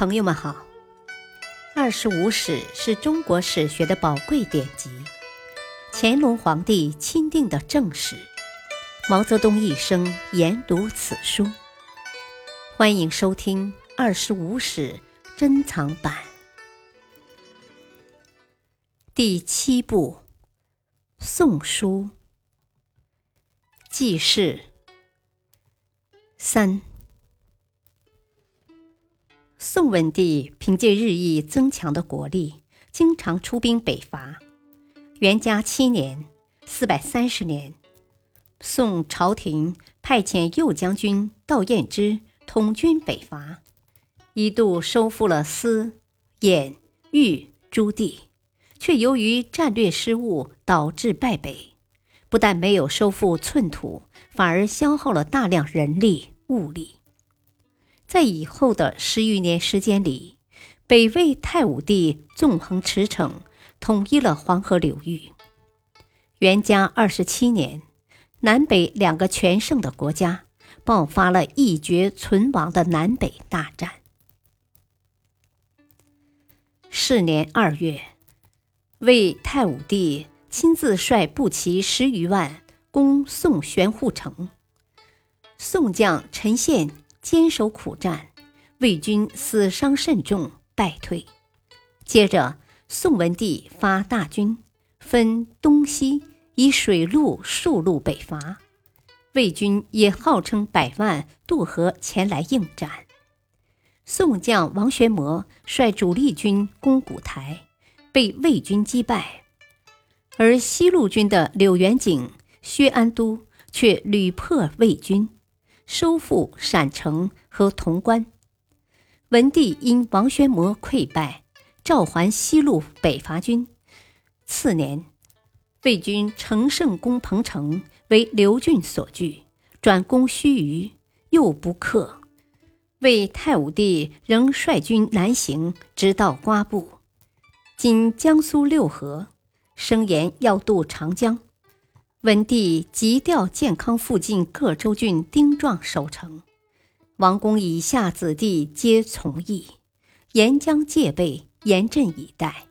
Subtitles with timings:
[0.00, 0.52] 朋友们好，
[1.76, 4.88] 《二十五史》是中国史学的宝贵典籍，
[5.92, 8.16] 乾隆皇帝钦定的正史，
[9.10, 11.46] 毛泽东一生研读此书。
[12.78, 14.94] 欢迎收听《二十五史》
[15.36, 16.16] 珍藏版
[19.14, 20.16] 第七部
[21.22, 22.08] 《宋书》
[23.90, 24.60] 记事
[26.38, 26.80] 三。
[29.62, 34.38] 宋文帝凭借日益增强的国力，经常出兵北伐。
[35.18, 36.24] 元嘉七年
[36.64, 37.74] （四百三十年），
[38.62, 43.58] 宋朝廷派遣右将军赵彦之统军北伐，
[44.32, 45.92] 一度收复了司、
[46.40, 46.76] 兖、
[47.10, 48.20] 豫诸地，
[48.78, 51.74] 却由于战略失误导致败北。
[52.30, 56.99] 不但没有收复寸土，反而消耗了大量人力物力。
[58.10, 60.36] 在以后的十余年时间里，
[60.88, 63.30] 北魏太武帝纵横驰骋，
[63.78, 65.30] 统一了黄河流域。
[66.40, 67.82] 元嘉二十七年，
[68.40, 70.46] 南北两个全盛的国家
[70.82, 73.92] 爆发了一决存亡的南北大战。
[76.90, 78.00] 是年二月，
[78.98, 84.48] 魏太武帝亲自率步骑十余万攻宋玄户城，
[85.56, 86.90] 宋将陈宪。
[87.22, 88.28] 坚守苦战，
[88.78, 91.26] 魏军死伤甚重，败退。
[92.04, 94.58] 接着，宋文帝发大军，
[94.98, 98.58] 分东西以水陆数路北伐。
[99.34, 102.90] 魏军也号称百万渡河前来应战。
[104.04, 107.66] 宋将王玄谟率主力军攻古台，
[108.10, 109.44] 被魏军击败，
[110.36, 115.28] 而西路军的柳元景、薛安都却屡破魏军。
[115.92, 118.24] 收复陕城和潼关，
[119.30, 121.42] 文帝因王玄谟溃败，
[121.82, 123.66] 召还西路北伐军。
[124.46, 125.04] 次年，
[125.82, 129.42] 魏军乘胜攻彭城，为刘俊所据，
[129.82, 130.92] 转攻盱眙，
[131.30, 132.20] 又不克。
[133.00, 136.88] 魏太武帝仍率军南行，直到瓜埠
[137.76, 139.26] （今江苏六合），
[139.74, 141.40] 声言要渡长江。
[142.22, 146.42] 文帝急调建康附近各州郡丁壮守城，
[147.16, 149.66] 王公以下子弟皆从议，
[150.32, 152.66] 沿江戒备，严阵以待。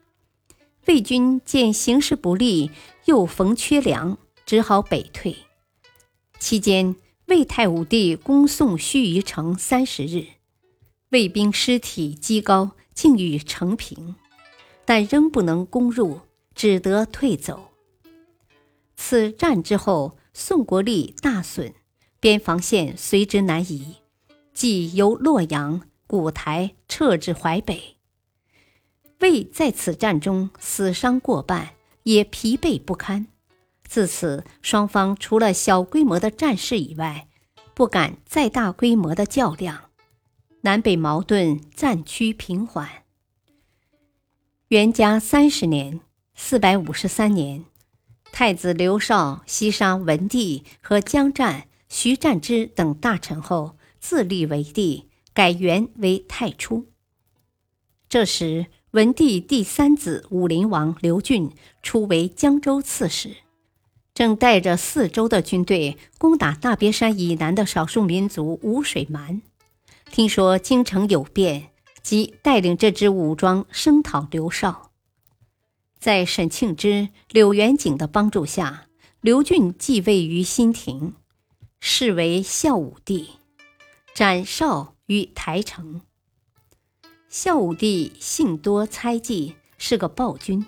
[0.86, 2.70] 魏军见形势不利，
[3.06, 5.36] 又逢缺粮，只好北退。
[6.38, 6.96] 期间，
[7.26, 10.28] 魏太武帝攻宋盱眙城三十日，
[11.10, 14.14] 魏兵尸体积高，竟欲城平，
[14.86, 16.20] 但仍不能攻入，
[16.54, 17.69] 只得退走。
[19.02, 21.74] 此战之后，宋国力大损，
[22.20, 23.96] 边防线随之南移，
[24.54, 27.96] 即由洛阳、古台撤至淮北。
[29.22, 31.70] 魏在此战中死伤过半，
[32.04, 33.28] 也疲惫不堪。
[33.86, 37.30] 自此，双方除了小规模的战事以外，
[37.74, 39.90] 不敢再大规模的较量，
[40.62, 42.90] 南北矛盾暂趋平缓。
[44.68, 46.02] 元嘉三十年
[46.36, 47.64] （四百五十三年）。
[48.32, 56.86] 太子刘绍西杀文帝和江战、徐战之等大臣后，自立为帝，改元为太初。
[58.08, 61.52] 这时，文帝第三子武陵王刘俊
[61.84, 63.36] 初为江州刺史，
[64.14, 69.42] 正带着四周的军队攻打大别山以南的少数民族吴水蛮。
[70.10, 71.70] 听说京城有变，
[72.02, 74.89] 即带领这支武装声讨刘绍。
[76.00, 78.88] 在沈庆之、柳元景的帮助下，
[79.20, 81.14] 刘俊继位于新亭，
[81.82, 83.32] 是为孝武帝，
[84.16, 86.02] 斩绍于台城。
[87.28, 90.66] 孝武帝性多猜忌，是个暴君。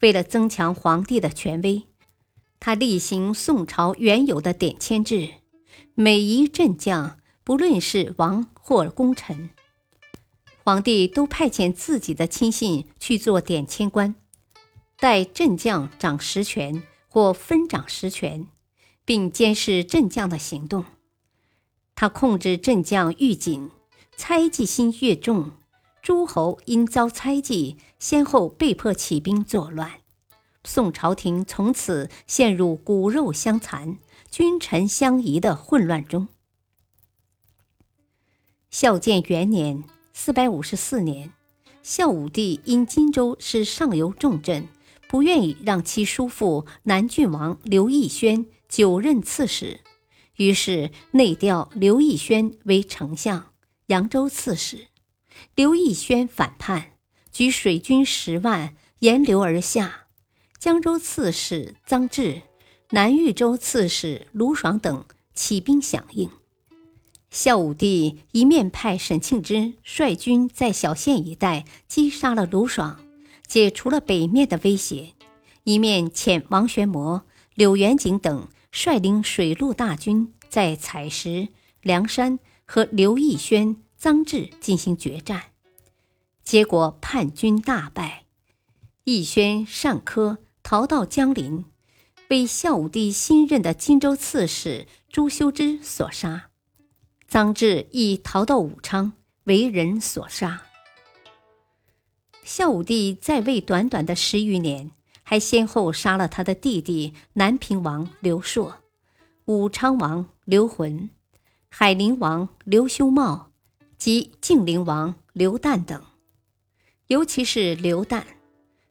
[0.00, 1.82] 为了增强皇帝的权威，
[2.58, 5.28] 他厉行宋朝原有的典签制，
[5.94, 9.50] 每一镇将，不论是王或功臣，
[10.64, 14.14] 皇帝都派遣自己的亲信去做典签官。
[15.02, 18.46] 代镇将掌实权或分掌实权，
[19.04, 20.84] 并监视镇将的行动。
[21.96, 23.72] 他控制镇将愈紧，
[24.16, 25.50] 猜忌心越重。
[26.02, 29.90] 诸侯因遭猜忌，先后被迫起兵作乱。
[30.62, 33.98] 宋朝廷从此陷入骨肉相残、
[34.30, 36.28] 君臣相疑的混乱中。
[38.70, 39.82] 孝建元年
[40.14, 41.32] （四百五十四年），
[41.82, 44.68] 孝武帝因荆州是上游重镇。
[45.12, 49.80] 不愿意让其叔父南郡王刘义轩久任刺史，
[50.36, 53.52] 于是内调刘义轩为丞相、
[53.88, 54.86] 扬州刺史，
[55.54, 56.92] 刘义轩反叛，
[57.30, 60.06] 举水军十万沿流而下。
[60.58, 62.40] 江州刺史臧质、
[62.92, 65.04] 南豫州刺史卢爽等
[65.34, 66.30] 起兵响应。
[67.30, 72.98] 孝武帝一面派沈庆之率军在小县一带击杀了卢爽，
[73.46, 75.14] 解除了北面的威胁，
[75.64, 77.22] 一面遣王玄谟、
[77.54, 81.48] 柳元景等率领水陆大军在采石、
[81.82, 85.44] 梁山和刘义轩、臧质进行决战。
[86.42, 88.24] 结果叛军大败，
[89.04, 91.66] 义轩、尚科逃到江陵，
[92.26, 96.48] 被孝武帝新任的荆州刺史朱修之所杀。
[97.30, 99.12] 臧质亦逃到武昌，
[99.44, 100.62] 为人所杀。
[102.44, 104.90] 孝武帝在位短短的十余年，
[105.22, 108.78] 还先后杀了他的弟弟南平王刘硕、
[109.44, 111.10] 武昌王刘浑、
[111.68, 113.52] 海陵王刘修茂
[113.96, 116.02] 及晋陵王刘旦等。
[117.06, 118.24] 尤其是刘旦，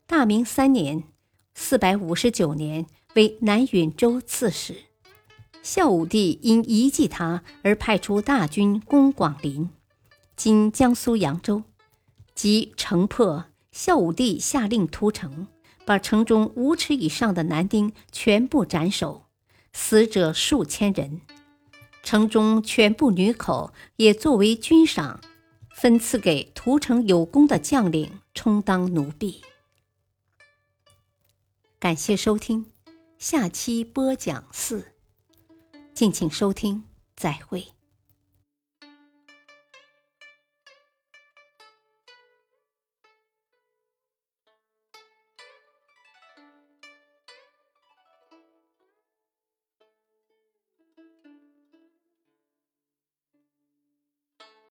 [0.07, 1.03] 大明三年
[1.53, 4.75] （四百五十九年）为南允州刺史。
[5.61, 9.69] 孝武帝因遗迹他而派出大军攻广陵
[10.37, 11.63] （今江苏扬州），
[12.35, 13.45] 即城破。
[13.71, 15.47] 孝武帝下令屠城，
[15.85, 19.25] 把城中五尺以上的男丁全部斩首，
[19.71, 21.21] 死者数千人。
[22.03, 25.21] 城中全部女口也作为军赏。
[25.73, 29.41] 分赐给屠城有功的将领充当奴婢。
[31.79, 32.67] 感谢收听，
[33.17, 34.93] 下期播讲四，
[35.93, 36.83] 敬请收听，
[37.15, 37.69] 再会。